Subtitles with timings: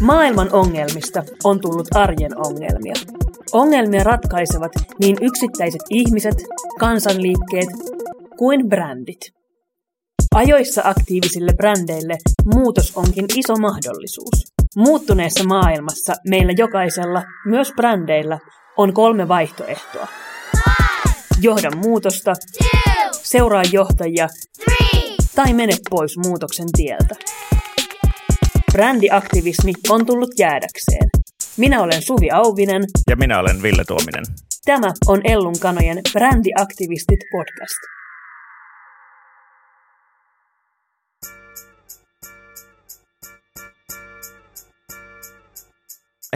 [0.00, 2.94] Maailman ongelmista on tullut arjen ongelmia.
[3.52, 6.44] Ongelmia ratkaisevat niin yksittäiset ihmiset,
[6.78, 7.68] kansanliikkeet
[8.38, 9.20] kuin brändit.
[10.34, 12.16] Ajoissa aktiivisille brändeille
[12.54, 14.52] muutos onkin iso mahdollisuus.
[14.76, 18.38] Muuttuneessa maailmassa meillä jokaisella, myös brändeillä,
[18.76, 20.08] on kolme vaihtoehtoa.
[21.40, 22.32] Johda muutosta,
[23.12, 24.28] seuraa johtajia
[25.34, 27.14] tai mene pois muutoksen tieltä.
[28.72, 31.08] Brändiaktivismi on tullut jäädäkseen.
[31.56, 32.82] Minä olen Suvi Auvinen.
[33.10, 34.24] Ja minä olen Ville Tuominen.
[34.64, 37.97] Tämä on Ellun kanojen Brändiaktivistit podcast.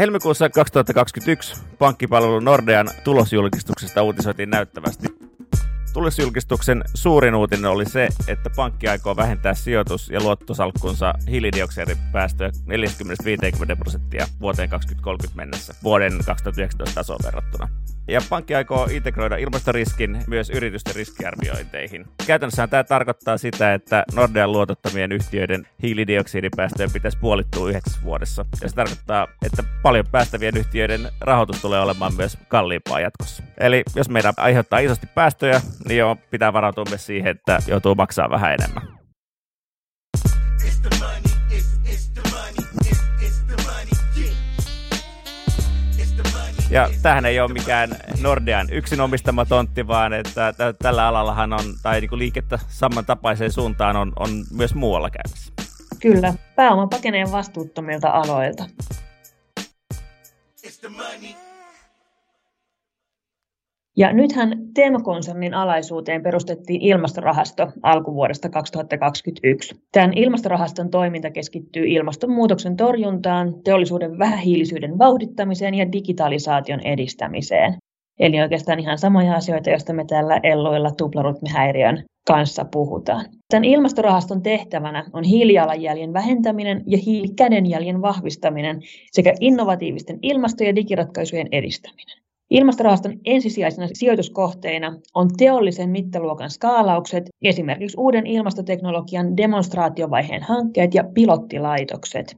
[0.01, 5.09] Helmikuussa 2021 pankkipalvelu Nordean tulosjulkistuksesta uutisoitiin näyttävästi.
[5.93, 14.27] Tulosjulkistuksen suurin uutinen oli se, että pankki aikoo vähentää sijoitus- ja luottosalkkunsa hiilidioksidipäästöjä 40-50 prosenttia
[14.41, 17.69] vuoteen 2030 mennessä vuoden 2019 tasoon verrattuna.
[18.08, 22.05] Ja pankki aikoo integroida ilmastoriskin myös yritysten riskiarviointeihin.
[22.27, 28.44] Käytännössä tämä tarkoittaa sitä, että Nordean luotottamien yhtiöiden hiilidioksidipäästöjen pitäisi puolittua yhdeksässä vuodessa.
[28.62, 33.42] Ja se tarkoittaa, että paljon päästävien yhtiöiden rahoitus tulee olemaan myös kalliimpaa jatkossa.
[33.61, 38.31] Eli jos meidän aiheuttaa isosti päästöjä, niin jo pitää varautua myös siihen, että joutuu maksaa
[38.31, 39.02] vähän enemmän.
[46.73, 52.01] Ja tähän ei ole mikään Nordean yksin omistama tontti, vaan että tällä alallahan on, tai
[52.01, 55.53] niin liikettä samantapaiseen suuntaan on, on myös muualla käynnissä.
[56.00, 58.65] Kyllä, pääoma pakenee vastuuttomilta aloilta.
[60.67, 61.52] It's the money.
[63.97, 69.75] Ja nythän Teemakonsernin alaisuuteen perustettiin ilmastorahasto alkuvuodesta 2021.
[69.93, 77.75] Tämän ilmastorahaston toiminta keskittyy ilmastonmuutoksen torjuntaan, teollisuuden vähähiilisyyden vauhdittamiseen ja digitalisaation edistämiseen.
[78.19, 83.25] Eli oikeastaan ihan samoja asioita, joista me täällä Elloilla tuplarutmihäiriön kanssa puhutaan.
[83.50, 88.81] Tämän ilmastorahaston tehtävänä on hiilijalanjäljen vähentäminen ja hiilikädenjäljen vahvistaminen
[89.12, 92.22] sekä innovatiivisten ilmasto- ja digiratkaisujen edistäminen.
[92.53, 102.37] Ilmastorahaston ensisijaisena sijoituskohteina on teollisen mittaluokan skaalaukset, esimerkiksi uuden ilmastoteknologian demonstraatiovaiheen hankkeet ja pilottilaitokset.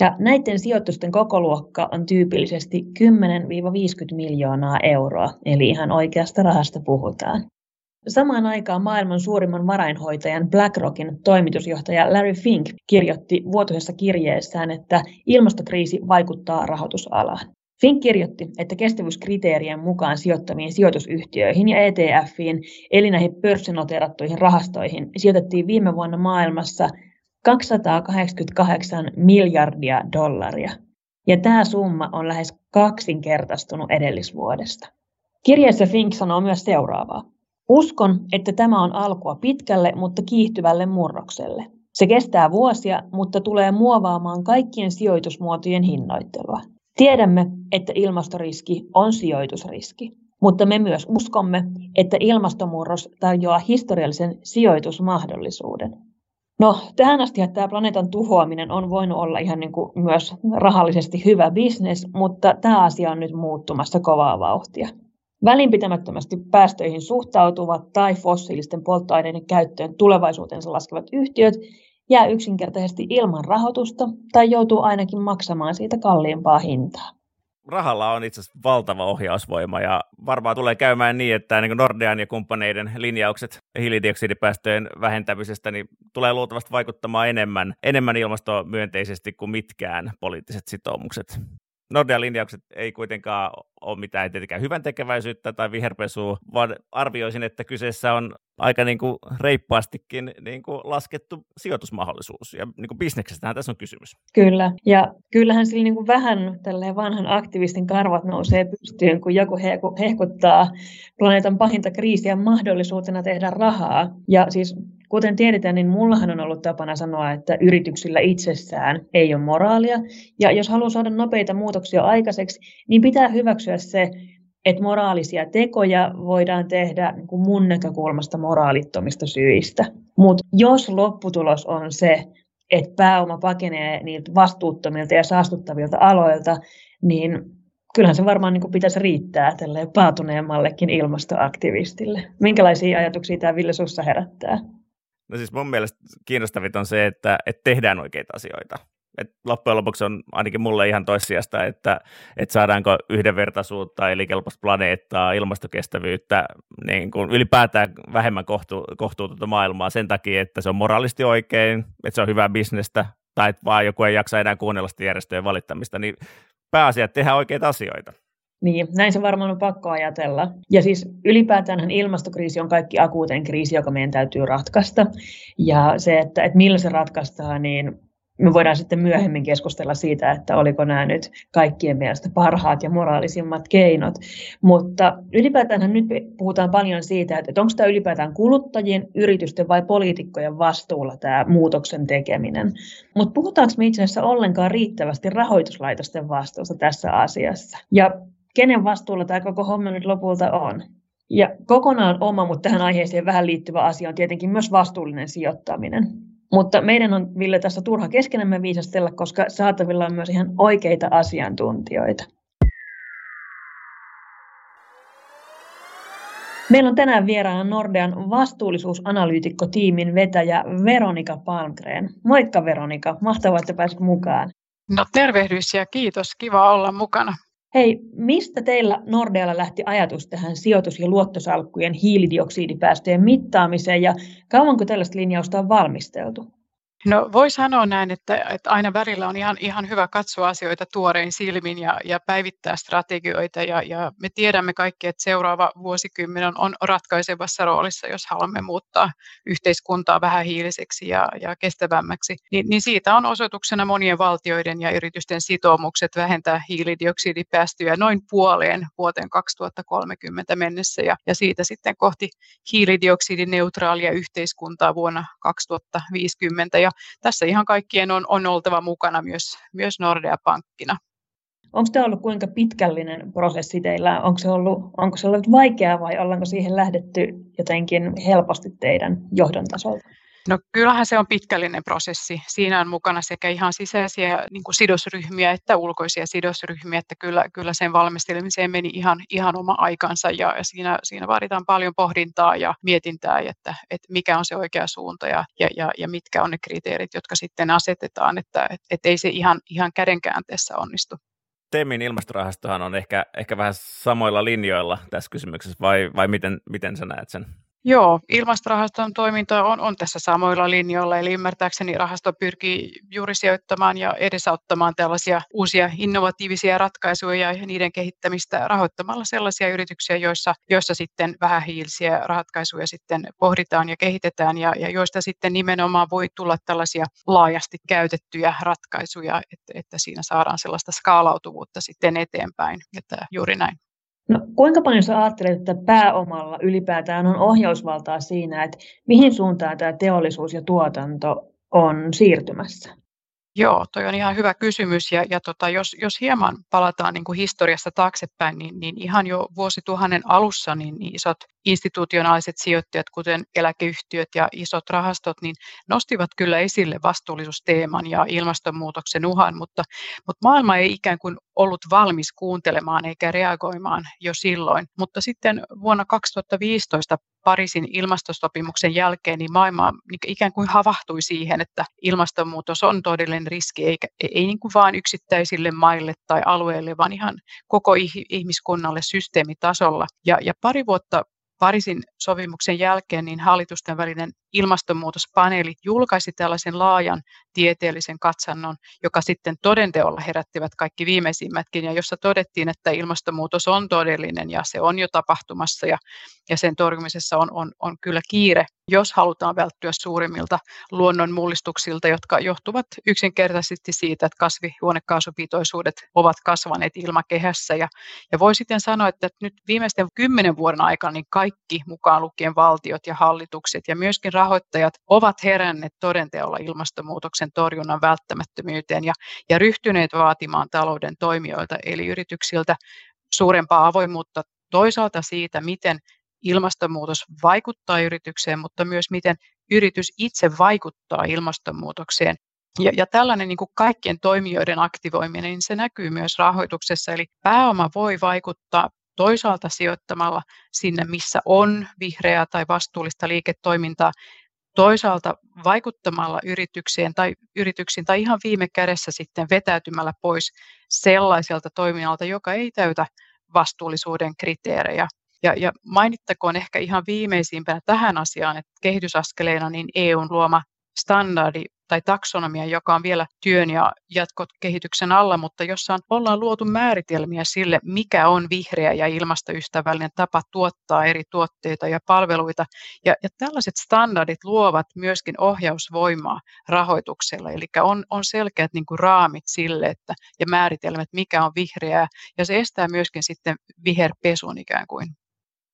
[0.00, 3.04] Ja näiden sijoitusten kokoluokka on tyypillisesti 10-50
[4.14, 7.44] miljoonaa euroa, eli ihan oikeasta rahasta puhutaan.
[8.08, 16.66] Samaan aikaan maailman suurimman varainhoitajan BlackRockin toimitusjohtaja Larry Fink kirjoitti vuotuisessa kirjeessään, että ilmastokriisi vaikuttaa
[16.66, 17.46] rahoitusalaan.
[17.82, 25.94] Fink kirjoitti, että kestävyyskriteerien mukaan sijoittamiin sijoitusyhtiöihin ja ETFiin, eli näihin pörssinoteerattuihin rahastoihin, sijoitettiin viime
[25.94, 26.88] vuonna maailmassa
[27.44, 30.70] 288 miljardia dollaria.
[31.26, 34.88] Ja tämä summa on lähes kaksinkertaistunut edellisvuodesta.
[35.44, 37.24] Kirjeessä Fink sanoo myös seuraavaa.
[37.68, 41.66] Uskon, että tämä on alkua pitkälle, mutta kiihtyvälle murrokselle.
[41.94, 46.60] Se kestää vuosia, mutta tulee muovaamaan kaikkien sijoitusmuotojen hinnoittelua.
[46.96, 51.64] Tiedämme, että ilmastoriski on sijoitusriski, mutta me myös uskomme,
[51.96, 55.96] että ilmastomurros tarjoaa historiallisen sijoitusmahdollisuuden.
[56.60, 61.50] No, tähän asti tämä planeetan tuhoaminen on voinut olla ihan niin kuin myös rahallisesti hyvä
[61.50, 64.88] bisnes, mutta tämä asia on nyt muuttumassa kovaa vauhtia.
[65.44, 71.54] Välinpitämättömästi päästöihin suhtautuvat tai fossiilisten polttoaineiden käyttöön tulevaisuutensa laskevat yhtiöt
[72.12, 77.10] jää yksinkertaisesti ilman rahoitusta tai joutuu ainakin maksamaan siitä kalliimpaa hintaa.
[77.68, 82.26] Rahalla on itse asiassa valtava ohjausvoima ja varmaan tulee käymään niin, että niin Nordean ja
[82.26, 91.40] kumppaneiden linjaukset hiilidioksidipäästöjen vähentämisestä niin tulee luultavasti vaikuttamaan enemmän, enemmän ilmastomyönteisesti kuin mitkään poliittiset sitoumukset.
[91.92, 98.12] Nordean linjaukset ei kuitenkaan ole mitään tietenkään hyvän tekeväisyyttä tai viherpesua, vaan arvioisin, että kyseessä
[98.12, 102.54] on aika niin kuin reippaastikin niin kuin laskettu sijoitusmahdollisuus.
[102.58, 104.16] Ja niin kuin bisneksestähän tässä on kysymys.
[104.34, 106.38] Kyllä, ja kyllähän sillä niin kuin vähän
[106.94, 109.58] vanhan aktivistin karvat nousee pystyyn, kun joku
[109.98, 110.70] hehkuttaa
[111.18, 114.10] planeetan pahinta kriisiä mahdollisuutena tehdä rahaa.
[114.28, 114.74] Ja siis
[115.12, 119.98] Kuten tiedetään, niin mullahan on ollut tapana sanoa, että yrityksillä itsessään ei ole moraalia.
[120.40, 124.10] Ja jos haluaa saada nopeita muutoksia aikaiseksi, niin pitää hyväksyä se,
[124.64, 129.84] että moraalisia tekoja voidaan tehdä niin kuin mun näkökulmasta moraalittomista syistä.
[130.18, 132.24] Mutta jos lopputulos on se,
[132.70, 136.56] että pääoma pakenee niiltä vastuuttomilta ja saastuttavilta aloilta,
[137.02, 137.42] niin
[137.94, 142.22] kyllähän se varmaan niin pitäisi riittää tälle paatuneemmallekin ilmastoaktivistille.
[142.40, 144.58] Minkälaisia ajatuksia tämä Ville Sussa herättää?
[145.32, 148.76] No siis mun mielestä kiinnostavit on se, että, että tehdään oikeita asioita.
[149.18, 152.00] Et loppujen lopuksi on ainakin mulle ihan toissijasta, että,
[152.36, 156.44] että saadaanko yhdenvertaisuutta, eli kelpoista planeettaa, ilmastokestävyyttä,
[156.86, 162.14] niin kuin ylipäätään vähemmän kohtu, kohtuutonta maailmaa sen takia, että se on moraalisti oikein, että
[162.14, 165.98] se on hyvää bisnestä, tai että vaan joku ei jaksa enää kuunnella sitä järjestöjen valittamista,
[165.98, 166.16] niin
[166.70, 168.12] pääasia, että tehdään oikeita asioita.
[168.62, 170.48] Niin, näin se varmaan on pakko ajatella.
[170.70, 175.06] Ja siis ylipäätään ilmastokriisi on kaikki akuuteen kriisi, joka meidän täytyy ratkaista.
[175.58, 178.00] Ja se, että, että millä se ratkaistaan, niin
[178.38, 183.68] me voidaan sitten myöhemmin keskustella siitä, että oliko nämä nyt kaikkien mielestä parhaat ja moraalisimmat
[183.68, 184.14] keinot.
[184.60, 186.04] Mutta ylipäätään nyt
[186.38, 192.72] puhutaan paljon siitä, että onko tämä ylipäätään kuluttajien, yritysten vai poliitikkojen vastuulla tämä muutoksen tekeminen.
[193.14, 197.78] Mutta puhutaanko me itse asiassa ollenkaan riittävästi rahoituslaitosten vastuusta tässä asiassa?
[197.90, 198.10] Ja
[198.54, 200.82] kenen vastuulla tämä koko homma nyt lopulta on?
[201.30, 206.06] Ja kokonaan oma, mutta tähän aiheeseen vähän liittyvä asia on tietenkin myös vastuullinen sijoittaminen.
[206.52, 212.24] Mutta meidän on, Ville, tässä turha keskenämme viisastella, koska saatavilla on myös ihan oikeita asiantuntijoita.
[216.70, 222.10] Meillä on tänään vieraana Nordean vastuullisuusanalyytikko-tiimin vetäjä Veronika Palmgren.
[222.24, 224.50] Moikka Veronika, mahtavaa, että pääsit mukaan.
[224.90, 227.32] No tervehdys ja kiitos, kiva olla mukana.
[227.74, 234.14] Hei, mistä teillä Nordealla lähti ajatus tähän sijoitus- ja luottosalkkujen hiilidioksidipäästöjen mittaamiseen ja
[234.48, 236.61] kauanko tällaista linjausta on valmisteltu?
[237.06, 241.32] No voi sanoa näin, että, että aina välillä on ihan, ihan hyvä katsoa asioita tuorein
[241.32, 246.74] silmin ja, ja päivittää strategioita ja, ja me tiedämme kaikki, että seuraava vuosikymmen on, on
[246.82, 249.12] ratkaisevassa roolissa, jos haluamme muuttaa
[249.46, 252.36] yhteiskuntaa vähän hiiliseksi ja, ja kestävämmäksi.
[252.52, 259.30] Ni, niin siitä on osoituksena monien valtioiden ja yritysten sitoumukset vähentää hiilidioksidipäästöjä noin puoleen vuoteen
[259.30, 262.30] 2030 mennessä ja, ja siitä sitten kohti
[262.72, 266.78] hiilidioksidineutraalia yhteiskuntaa vuonna 2050.
[266.78, 269.42] Ja tässä ihan kaikkien on, on oltava mukana myös,
[269.72, 270.96] myös Nordea-pankkina.
[271.72, 274.20] Onko tämä ollut kuinka pitkällinen prosessi teillä?
[274.20, 277.28] Onko se ollut, onko se ollut vaikeaa vai ollaanko siihen lähdetty
[277.58, 280.08] jotenkin helposti teidän johdon tasolta?
[280.48, 282.42] No kyllähän se on pitkällinen prosessi.
[282.48, 287.72] Siinä on mukana sekä ihan sisäisiä niin kuin sidosryhmiä että ulkoisia sidosryhmiä, että kyllä, kyllä
[287.74, 292.74] sen valmistelemiseen meni ihan, ihan oma aikansa ja, ja siinä, siinä vaaditaan paljon pohdintaa ja
[292.82, 296.58] mietintää, että, että mikä on se oikea suunta ja, ja, ja, ja mitkä on ne
[296.64, 301.16] kriteerit, jotka sitten asetetaan, että et, et ei se ihan, ihan kädenkäänteessä onnistu.
[301.70, 307.04] Temin ilmastorahastohan on ehkä, ehkä vähän samoilla linjoilla tässä kysymyksessä, vai, vai miten, miten sä
[307.04, 307.46] näet sen?
[307.84, 314.14] Joo, ilmastorahaston toiminta on, on tässä samoilla linjoilla, eli ymmärtääkseni rahasto pyrkii juuri sijoittamaan ja
[314.14, 322.18] edesauttamaan tällaisia uusia innovatiivisia ratkaisuja ja niiden kehittämistä rahoittamalla sellaisia yrityksiä, joissa, joissa sitten vähähiilisiä
[322.24, 328.54] ratkaisuja sitten pohditaan ja kehitetään ja, ja joista sitten nimenomaan voi tulla tällaisia laajasti käytettyjä
[328.62, 333.91] ratkaisuja, että, että siinä saadaan sellaista skaalautuvuutta sitten eteenpäin, että juuri näin.
[334.32, 339.92] No, kuinka paljon sä ajattelet, että pääomalla ylipäätään on ohjausvaltaa siinä, että mihin suuntaan tämä
[339.92, 342.94] teollisuus ja tuotanto on siirtymässä?
[343.56, 347.36] Joo, toi on ihan hyvä kysymys ja, ja tota, jos, jos hieman palataan niin kuin
[347.36, 354.28] historiassa taaksepäin, niin, niin ihan jo vuosituhannen alussa niin, niin isot institutionaaliset sijoittajat, kuten eläkeyhtiöt
[354.34, 355.54] ja isot rahastot, niin
[355.88, 359.82] nostivat kyllä esille vastuullisuusteeman ja ilmastonmuutoksen uhan, mutta,
[360.26, 364.86] mutta maailma ei ikään kuin ollut valmis kuuntelemaan eikä reagoimaan jo silloin.
[364.98, 371.84] Mutta sitten vuonna 2015 Pariisin ilmastosopimuksen jälkeen niin maailma niin ikään kuin havahtui siihen, että
[372.02, 377.34] ilmastonmuutos on todellinen riski, eikä, ei niin kuin vain yksittäisille maille tai alueille, vaan ihan
[377.68, 377.94] koko
[378.30, 380.06] ihmiskunnalle systeemitasolla.
[380.26, 381.22] Ja, ja pari vuotta
[381.62, 390.20] Pariisin sopimuksen jälkeen niin hallitusten välinen ilmastonmuutospaneeli julkaisi tällaisen laajan tieteellisen katsannon, joka sitten todenteolla
[390.20, 395.86] herättivät kaikki viimeisimmätkin, ja jossa todettiin, että ilmastonmuutos on todellinen ja se on jo tapahtumassa,
[395.86, 395.98] ja,
[396.50, 400.58] ja sen torjumisessa on, on, on kyllä kiire, jos halutaan välttyä suurimmilta
[400.90, 407.74] luonnon mullistuksilta, jotka johtuvat yksinkertaisesti siitä, että kasvihuonekaasupitoisuudet ovat kasvaneet ilmakehässä.
[407.74, 407.88] Ja,
[408.32, 413.06] ja voi sitten sanoa, että nyt viimeisten kymmenen vuoden aikana niin kaikki mukaan lukien valtiot
[413.06, 419.12] ja hallitukset ja myöskin rahoittajat ovat heränneet todenteolla ilmastonmuutoksen torjunnan välttämättömyyteen ja,
[419.50, 422.76] ja ryhtyneet vaatimaan talouden toimijoilta eli yrityksiltä
[423.32, 425.98] suurempaa avoimuutta toisaalta siitä, miten
[426.42, 429.36] ilmastonmuutos vaikuttaa yritykseen, mutta myös miten
[429.70, 432.36] yritys itse vaikuttaa ilmastonmuutokseen
[432.78, 437.12] Ja, ja tällainen niin kuin kaikkien toimijoiden aktivoiminen, niin se näkyy myös rahoituksessa.
[437.12, 440.42] Eli pääoma voi vaikuttaa toisaalta sijoittamalla
[440.72, 444.12] sinne, missä on vihreää tai vastuullista liiketoimintaa,
[444.76, 450.52] toisaalta vaikuttamalla yrityksiin tai, yrityksiin tai ihan viime kädessä sitten vetäytymällä pois
[450.88, 453.06] sellaiselta toiminnalta, joka ei täytä
[453.54, 455.08] vastuullisuuden kriteerejä.
[455.42, 460.62] Ja, ja mainittakoon ehkä ihan viimeisimpänä tähän asiaan, että kehitysaskeleena niin EUn luoma
[461.00, 466.64] standardi tai taksonomia, joka on vielä työn ja jatkokehityksen alla, mutta jossa on, ollaan luotu
[466.64, 472.64] määritelmiä sille, mikä on vihreä ja ilmastoystävällinen tapa tuottaa eri tuotteita ja palveluita.
[473.04, 479.44] Ja, ja tällaiset standardit luovat myöskin ohjausvoimaa rahoituksella, eli on, on selkeät niin kuin raamit
[479.46, 482.06] sille että, ja määritelmät, mikä on vihreää,
[482.38, 485.21] ja se estää myöskin sitten viherpesun ikään kuin.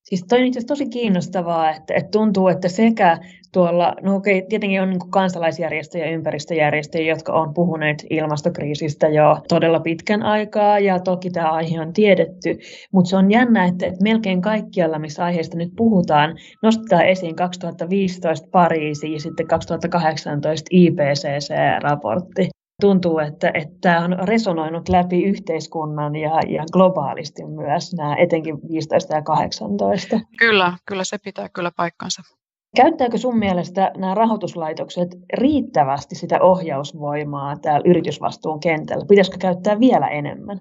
[0.08, 3.18] Siis toi on itse tosi kiinnostavaa, että, että tuntuu, että sekä
[3.52, 9.80] tuolla, no okei, tietenkin on niin kansalaisjärjestöjä ja ympäristöjärjestöjä, jotka on puhuneet ilmastokriisistä jo todella
[9.80, 12.58] pitkän aikaa, ja toki tämä aihe on tiedetty,
[12.92, 18.48] mutta se on jännä, että, että melkein kaikkialla, missä aiheesta nyt puhutaan, nostetaan esiin 2015
[18.52, 22.48] Pariisi ja sitten 2018 IPCC-raportti
[22.80, 29.14] tuntuu, että, että tämä on resonoinut läpi yhteiskunnan ja, ja globaalisti myös nämä etenkin 15
[29.14, 30.20] ja 18.
[30.38, 32.22] Kyllä, kyllä se pitää kyllä paikkansa.
[32.76, 39.04] Käyttääkö sun mielestä nämä rahoituslaitokset riittävästi sitä ohjausvoimaa täällä yritysvastuun kentällä?
[39.08, 40.60] Pitäisikö käyttää vielä enemmän?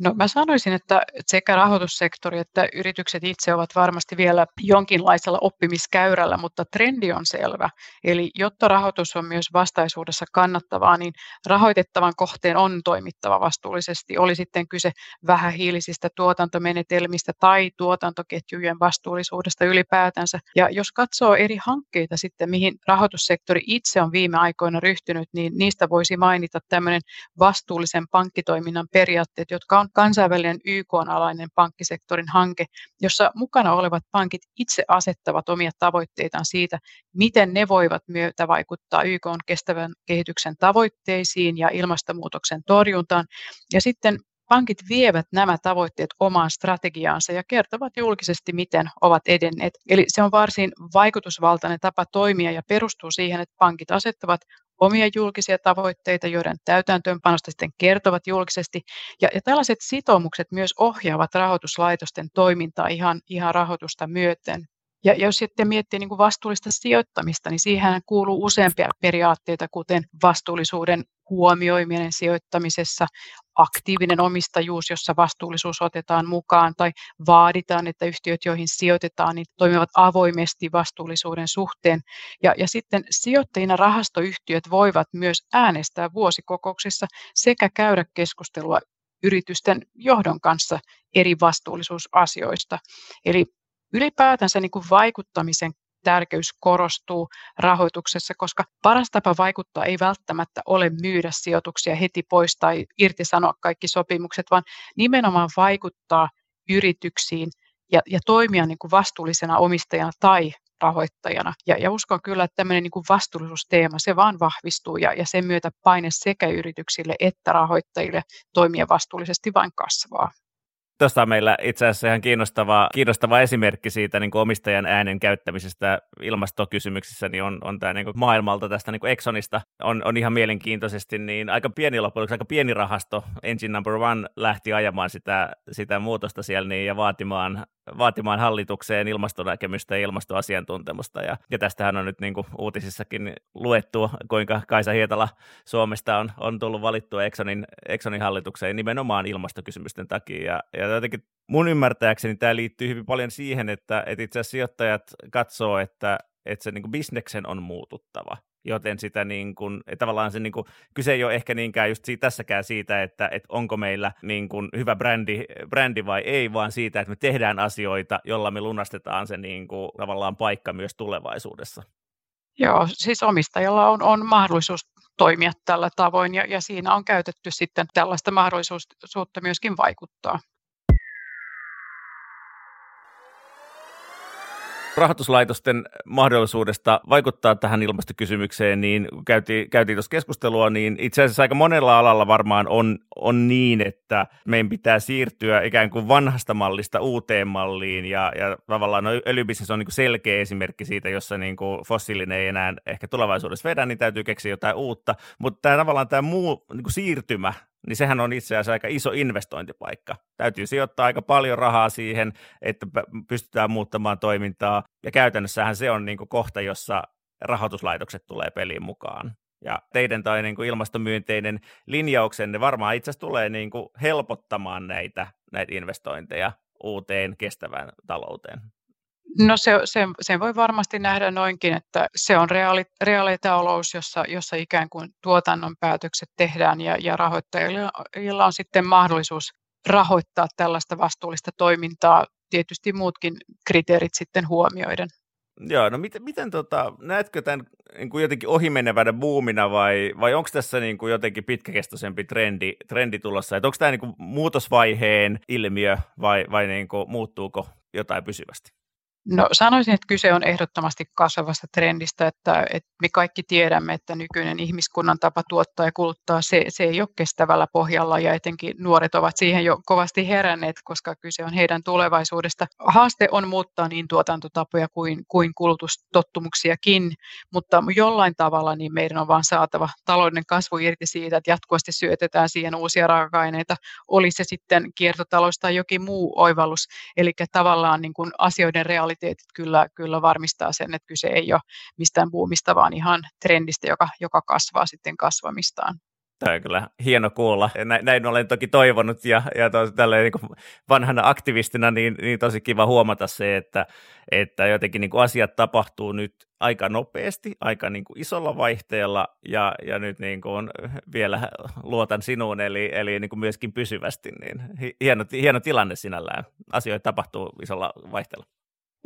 [0.00, 6.64] No mä sanoisin, että sekä rahoitussektori että yritykset itse ovat varmasti vielä jonkinlaisella oppimiskäyrällä, mutta
[6.64, 7.68] trendi on selvä.
[8.04, 11.12] Eli jotta rahoitus on myös vastaisuudessa kannattavaa, niin
[11.46, 14.18] rahoitettavan kohteen on toimittava vastuullisesti.
[14.18, 14.90] Oli sitten kyse
[15.26, 20.38] vähähiilisistä tuotantomenetelmistä tai tuotantoketjujen vastuullisuudesta ylipäätänsä.
[20.56, 25.88] Ja jos katsoo eri hankkeita sitten, mihin rahoitussektori itse on viime aikoina ryhtynyt, niin niistä
[25.88, 27.00] voisi mainita tämmöinen
[27.38, 32.64] vastuullisen pankkitoiminnan periaatteet, jotka on kansainvälinen YK-alainen pankkisektorin hanke,
[33.00, 36.78] jossa mukana olevat pankit itse asettavat omia tavoitteitaan siitä,
[37.14, 43.26] miten ne voivat myötä vaikuttaa YK kestävän kehityksen tavoitteisiin ja ilmastonmuutoksen torjuntaan.
[43.72, 49.74] Ja sitten pankit vievät nämä tavoitteet omaan strategiaansa ja kertovat julkisesti, miten ovat edenneet.
[49.88, 54.40] Eli se on varsin vaikutusvaltainen tapa toimia ja perustuu siihen, että pankit asettavat
[54.80, 58.80] omia julkisia tavoitteita, joiden täytäntöönpanosta sitten kertovat julkisesti.
[59.22, 64.64] Ja, ja tällaiset sitoumukset myös ohjaavat rahoituslaitosten toimintaa ihan, ihan rahoitusta myöten.
[65.04, 71.04] Ja jos sitten miettii niin kuin vastuullista sijoittamista, niin siihen kuuluu useampia periaatteita, kuten vastuullisuuden
[71.30, 73.06] huomioiminen sijoittamisessa,
[73.54, 76.90] aktiivinen omistajuus, jossa vastuullisuus otetaan mukaan, tai
[77.26, 82.00] vaaditaan, että yhtiöt, joihin sijoitetaan, niin toimivat avoimesti vastuullisuuden suhteen.
[82.42, 88.78] Ja, ja sitten sijoittajina rahastoyhtiöt voivat myös äänestää vuosikokouksissa sekä käydä keskustelua
[89.22, 90.78] yritysten johdon kanssa
[91.14, 92.78] eri vastuullisuusasioista.
[93.24, 93.46] Eli
[93.94, 95.72] ylipäätänsä niin kuin vaikuttamisen
[96.04, 102.86] tärkeys korostuu rahoituksessa, koska paras tapa vaikuttaa ei välttämättä ole myydä sijoituksia heti pois tai
[102.98, 104.62] irtisanoa kaikki sopimukset, vaan
[104.96, 106.28] nimenomaan vaikuttaa
[106.68, 107.48] yrityksiin
[107.92, 111.52] ja, ja toimia niin kuin vastuullisena omistajana tai rahoittajana.
[111.66, 115.46] Ja, ja uskon kyllä, että tämmöinen niin kuin vastuullisuusteema, se vaan vahvistuu ja, ja sen
[115.46, 118.22] myötä paine sekä yrityksille että rahoittajille
[118.54, 120.30] toimia vastuullisesti vain kasvaa.
[121.04, 127.28] Tuosta on meillä itse asiassa ihan kiinnostava, kiinnostava esimerkki siitä niin omistajan äänen käyttämisestä ilmastokysymyksissä,
[127.28, 129.60] niin on, on tämä niin maailmalta tästä niin Exxonista.
[129.82, 134.72] On, on ihan mielenkiintoisesti, niin aika pieni loppujen aika pieni rahasto, Engine Number One, lähti
[134.72, 137.66] ajamaan sitä, sitä muutosta siellä niin, ja vaatimaan
[137.98, 141.22] vaatimaan hallitukseen ilmastonäkemystä ja ilmastoasiantuntemusta.
[141.22, 145.28] Ja, ja tästähän on nyt niin kuin uutisissakin luettu, kuinka Kaisa Hietala
[145.64, 150.44] Suomesta on, on tullut valittua Exxonin, Exxonin hallitukseen nimenomaan ilmastokysymysten takia.
[150.44, 155.02] Ja, ja jotenkin mun ymmärtääkseni tämä liittyy hyvin paljon siihen, että, että itse asiassa sijoittajat
[155.30, 160.40] katsoo, että, että se niin kuin bisneksen on muututtava joten sitä niin kuin, tavallaan se
[160.40, 164.12] niin kuin, kyse ei ole ehkä niinkään just siitä, tässäkään siitä, että, että onko meillä
[164.22, 168.60] niin kuin hyvä brändi, brändi vai ei, vaan siitä, että me tehdään asioita, jolla me
[168.60, 171.82] lunastetaan se niin kuin, tavallaan paikka myös tulevaisuudessa.
[172.58, 174.80] Joo, siis omistajalla on, on mahdollisuus
[175.18, 180.38] toimia tällä tavoin ja, ja siinä on käytetty sitten tällaista mahdollisuutta myöskin vaikuttaa.
[184.96, 191.54] Rahoituslaitosten mahdollisuudesta vaikuttaa tähän ilmastokysymykseen, niin kun käytiin, käytiin tuossa keskustelua, niin itse asiassa aika
[191.54, 197.48] monella alalla varmaan on, on niin, että meidän pitää siirtyä ikään kuin vanhasta mallista uuteen
[197.48, 202.38] malliin, ja, ja tavallaan no, öljybisnes on niin selkeä esimerkki siitä, jossa niin kuin fossiilinen
[202.38, 206.64] ei enää ehkä tulevaisuudessa vedä, niin täytyy keksiä jotain uutta, mutta tämä tavallaan tämä muu
[206.74, 207.52] niin siirtymä
[207.86, 210.16] niin sehän on itse asiassa aika iso investointipaikka.
[210.36, 212.86] Täytyy sijoittaa aika paljon rahaa siihen, että
[213.28, 217.02] pystytään muuttamaan toimintaa, ja käytännössähän se on niin kuin kohta, jossa
[217.40, 219.36] rahoituslaitokset tulee peliin mukaan.
[219.64, 225.26] Ja teidän tai niin kuin ilmastomyönteinen linjauksenne varmaan itse asiassa tulee niin kuin helpottamaan näitä,
[225.52, 228.60] näitä investointeja uuteen kestävään talouteen.
[229.38, 234.56] No se, se, sen voi varmasti nähdä noinkin, että se on reaali, reaalitalous, jossa, jossa
[234.56, 239.50] ikään kuin tuotannon päätökset tehdään ja, ja rahoittajilla on sitten mahdollisuus
[239.88, 243.36] rahoittaa tällaista vastuullista toimintaa, tietysti muutkin
[243.66, 245.08] kriteerit sitten huomioiden.
[245.60, 247.66] Joo, no miten, miten tota, näetkö tämän
[247.98, 253.18] niin kuin jotenkin ohimenevänä buumina vai, vai onko tässä niin kuin jotenkin pitkäkestoisempi trendi, trendi
[253.18, 253.56] tulossa?
[253.56, 258.83] Onko tämä niin kuin muutosvaiheen ilmiö vai, vai niin kuin muuttuuko jotain pysyvästi?
[259.26, 264.60] No sanoisin, että kyse on ehdottomasti kasvavasta trendistä, että, että me kaikki tiedämme, että nykyinen
[264.60, 269.36] ihmiskunnan tapa tuottaa ja kuluttaa, se, se ei ole kestävällä pohjalla ja etenkin nuoret ovat
[269.36, 272.66] siihen jo kovasti heränneet, koska kyse on heidän tulevaisuudesta.
[272.78, 277.14] Haaste on muuttaa niin tuotantotapoja kuin, kuin kulutustottumuksiakin,
[277.52, 282.48] mutta jollain tavalla niin meidän on vaan saatava talouden kasvu irti siitä, että jatkuvasti syötetään
[282.48, 283.76] siihen uusia raaka-aineita,
[284.08, 289.48] oli se sitten kiertotalous tai jokin muu oivallus, eli tavallaan niin kuin asioiden reaali realiteetit
[289.54, 291.60] kyllä, kyllä varmistaa sen, että kyse ei ole
[291.98, 295.94] mistään buumista, vaan ihan trendistä, joka, joka kasvaa sitten kasvamistaan.
[296.38, 297.70] Tämä on kyllä hieno kuulla.
[298.02, 300.56] Näin, olen toki toivonut ja, ja tos, niin
[300.88, 303.86] vanhana aktivistina niin, niin tosi kiva huomata se, että,
[304.30, 309.74] että jotenkin niin kuin asiat tapahtuu nyt aika nopeasti, aika niin kuin isolla vaihteella ja,
[309.86, 310.70] ja nyt niin kuin
[311.12, 311.48] vielä
[311.82, 314.32] luotan sinuun, eli, eli niin kuin myöskin pysyvästi.
[314.40, 314.60] Niin
[315.00, 316.44] hieno, hieno tilanne sinällään.
[316.72, 318.53] Asioita tapahtuu isolla vaihteella.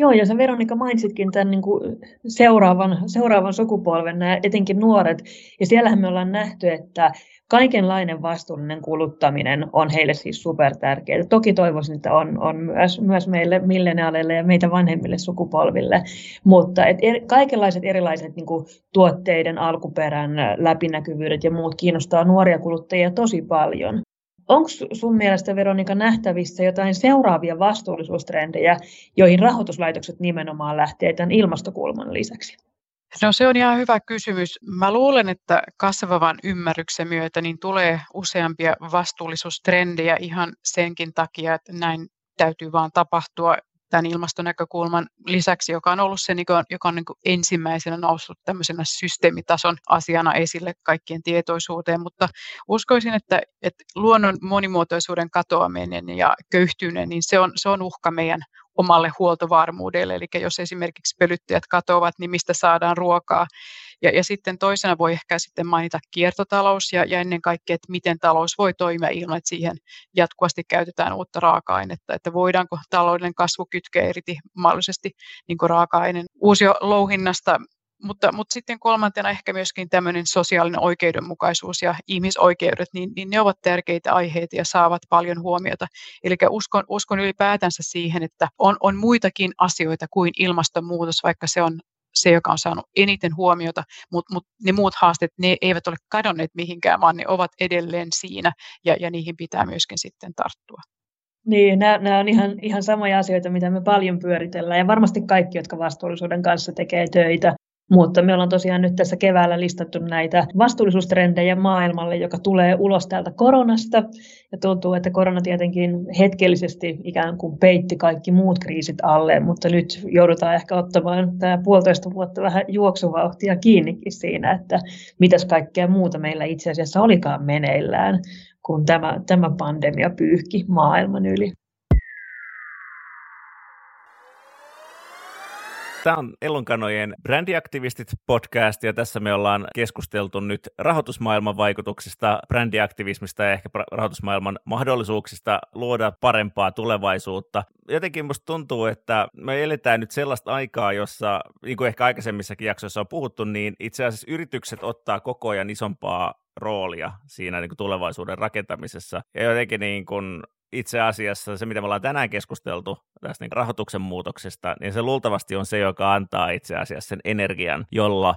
[0.00, 5.18] Joo, ja sä Veronika mainitsitkin tämän niin kuin seuraavan, seuraavan sukupolven, nämä etenkin nuoret,
[5.60, 7.10] ja siellähän me ollaan nähty, että
[7.48, 11.24] kaikenlainen vastuullinen kuluttaminen on heille siis super tärkeää.
[11.24, 16.02] Toki toivoisin, että on, on myös, myös meille milleniaaleille ja meitä vanhemmille sukupolville,
[16.44, 23.10] mutta et er, kaikenlaiset erilaiset niin kuin, tuotteiden alkuperän läpinäkyvyydet ja muut kiinnostaa nuoria kuluttajia
[23.10, 24.02] tosi paljon.
[24.48, 28.76] Onko sun mielestä, Veronika, nähtävissä jotain seuraavia vastuullisuustrendejä,
[29.16, 32.56] joihin rahoituslaitokset nimenomaan lähtee tämän ilmastokulman lisäksi?
[33.22, 34.58] No se on ihan hyvä kysymys.
[34.78, 42.08] Mä luulen, että kasvavan ymmärryksen myötä niin tulee useampia vastuullisuustrendejä ihan senkin takia, että näin
[42.36, 43.56] täytyy vaan tapahtua
[43.90, 46.34] tämän ilmastonäkökulman lisäksi, joka on ollut se,
[46.70, 52.28] joka on niin ensimmäisenä noussut tämmöisenä systeemitason asiana esille kaikkien tietoisuuteen, mutta
[52.68, 58.40] uskoisin, että, että luonnon monimuotoisuuden katoaminen ja köyhtyminen, niin se on, se on uhka meidän
[58.78, 60.14] omalle huoltovarmuudelle.
[60.14, 63.46] Eli jos esimerkiksi pölyttäjät katoavat, niin mistä saadaan ruokaa.
[64.02, 68.18] Ja, ja sitten toisena voi ehkä sitten mainita kiertotalous ja, ja ennen kaikkea, että miten
[68.18, 69.76] talous voi toimia ilman, että siihen
[70.16, 72.14] jatkuvasti käytetään uutta raaka-ainetta.
[72.14, 75.10] Että voidaanko talouden kasvu kytkeä eriti mahdollisesti
[75.48, 77.60] niin raaka-aineen uusio louhinnasta
[78.02, 83.56] mutta, mutta sitten kolmantena ehkä myöskin tämmöinen sosiaalinen oikeudenmukaisuus ja ihmisoikeudet, niin, niin ne ovat
[83.62, 85.86] tärkeitä aiheita ja saavat paljon huomiota.
[86.24, 91.80] Eli uskon, uskon ylipäätänsä siihen, että on, on muitakin asioita kuin ilmastonmuutos, vaikka se on
[92.14, 93.82] se, joka on saanut eniten huomiota,
[94.12, 98.52] mutta mut ne muut haasteet, ne eivät ole kadonneet mihinkään, vaan ne ovat edelleen siinä
[98.84, 100.80] ja, ja niihin pitää myöskin sitten tarttua.
[101.46, 105.58] Niin, nämä, nämä on ihan, ihan samoja asioita, mitä me paljon pyöritellään ja varmasti kaikki,
[105.58, 107.54] jotka vastuullisuuden kanssa tekee töitä,
[107.90, 113.30] mutta me ollaan tosiaan nyt tässä keväällä listattu näitä vastuullisuustrendejä maailmalle, joka tulee ulos täältä
[113.30, 114.02] koronasta.
[114.52, 120.00] Ja tuntuu, että korona tietenkin hetkellisesti ikään kuin peitti kaikki muut kriisit alle, mutta nyt
[120.04, 124.78] joudutaan ehkä ottamaan tämä puolitoista vuotta vähän juoksuvauhtia kiinnikin siinä, että
[125.18, 128.20] mitäs kaikkea muuta meillä itse asiassa olikaan meneillään,
[128.62, 131.52] kun tämä, tämä pandemia pyyhki maailman yli.
[136.08, 143.52] Tämä on Elonkanojen brändiaktivistit podcast ja tässä me ollaan keskusteltu nyt rahoitusmaailman vaikutuksista, brändiaktivismista ja
[143.52, 147.64] ehkä rahoitusmaailman mahdollisuuksista luoda parempaa tulevaisuutta.
[147.88, 153.00] Jotenkin musta tuntuu, että me eletään nyt sellaista aikaa, jossa, niin kuin ehkä aikaisemmissakin jaksoissa
[153.00, 158.38] on puhuttu, niin itse asiassa yritykset ottaa koko ajan isompaa roolia siinä niin kuin tulevaisuuden
[158.38, 159.20] rakentamisessa.
[159.34, 160.42] Ja jotenkin niin kuin
[160.72, 165.56] itse asiassa se, mitä me ollaan tänään keskusteltu tästä niin rahoituksen muutoksesta, niin se luultavasti
[165.56, 168.34] on se, joka antaa itse asiassa sen energian, jolla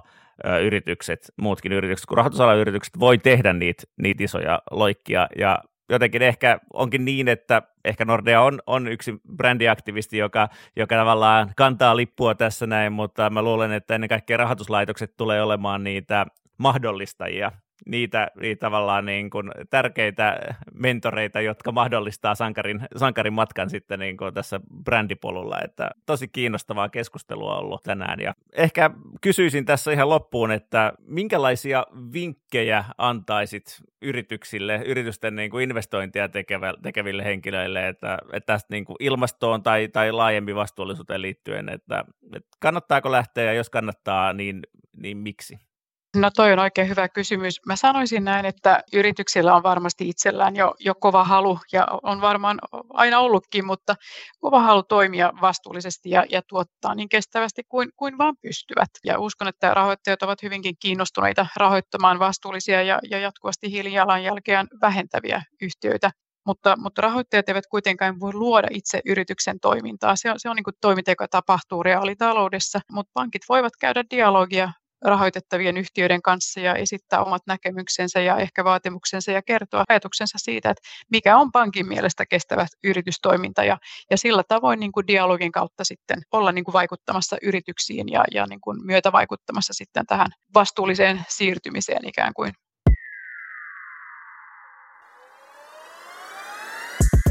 [0.62, 5.28] yritykset, muutkin yritykset kuin rahoitusalan yritykset voi tehdä niitä, niitä isoja loikkia.
[5.38, 11.52] Ja jotenkin ehkä onkin niin, että ehkä Nordea on, on yksi brändiaktivisti, joka, joka tavallaan
[11.56, 16.26] kantaa lippua tässä näin, mutta mä luulen, että ennen kaikkea rahoituslaitokset tulee olemaan niitä
[16.58, 17.52] mahdollistajia
[17.86, 20.38] niitä, niitä tavallaan niin kuin tärkeitä
[20.74, 25.60] mentoreita, jotka mahdollistaa sankarin, sankarin matkan sitten niin kuin tässä brändipolulla.
[25.64, 28.20] Että tosi kiinnostavaa keskustelua ollut tänään.
[28.20, 28.90] Ja ehkä
[29.20, 37.24] kysyisin tässä ihan loppuun, että minkälaisia vinkkejä antaisit yrityksille, yritysten niin kuin investointia tekevä, tekeville
[37.24, 42.04] henkilöille, että, että tästä niin kuin ilmastoon tai, tai laajemmin vastuullisuuteen liittyen, että,
[42.36, 44.62] että kannattaako lähteä ja jos kannattaa, niin,
[44.96, 45.71] niin miksi?
[46.16, 47.60] No toi on oikein hyvä kysymys.
[47.66, 52.58] Mä sanoisin näin, että yrityksillä on varmasti itsellään jo, jo kova halu ja on varmaan
[52.90, 53.94] aina ollutkin, mutta
[54.40, 58.90] kova halu toimia vastuullisesti ja, ja tuottaa niin kestävästi kuin, kuin vaan pystyvät.
[59.04, 66.10] Ja uskon, että rahoittajat ovat hyvinkin kiinnostuneita rahoittamaan vastuullisia ja, ja jatkuvasti hiilijalanjälkeään vähentäviä yhtiöitä.
[66.46, 70.16] Mutta, mutta rahoittajat eivät kuitenkaan voi luoda itse yrityksen toimintaa.
[70.16, 74.72] Se on, se on niin toiminta, joka tapahtuu reaalitaloudessa, mutta pankit voivat käydä dialogia
[75.04, 80.82] rahoitettavien yhtiöiden kanssa ja esittää omat näkemyksensä ja ehkä vaatimuksensa ja kertoa ajatuksensa siitä, että
[81.10, 83.78] mikä on pankin mielestä kestävä yritystoiminta ja,
[84.10, 88.46] ja sillä tavoin niin kuin dialogin kautta sitten olla niin kuin vaikuttamassa yrityksiin ja, ja
[88.46, 92.52] niin kuin myötä vaikuttamassa sitten tähän vastuulliseen siirtymiseen ikään kuin.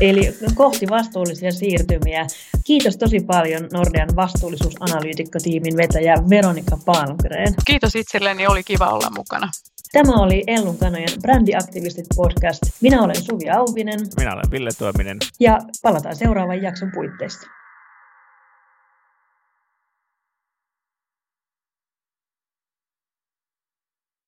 [0.02, 2.28] Eli kohti vastuullisia siirtymiä.
[2.64, 7.54] Kiitos tosi paljon Nordean vastuullisuusanalyytikkotiimin vetäjä Veronika Palmgren.
[7.66, 9.50] Kiitos itselleni, oli kiva olla mukana.
[9.92, 12.62] Tämä oli Ellun kanojen Brändiaktivistit podcast.
[12.82, 14.00] Minä olen Suvi Auvinen.
[14.18, 15.18] Minä olen Ville Tuominen.
[15.40, 17.48] Ja palataan seuraavan jakson puitteissa.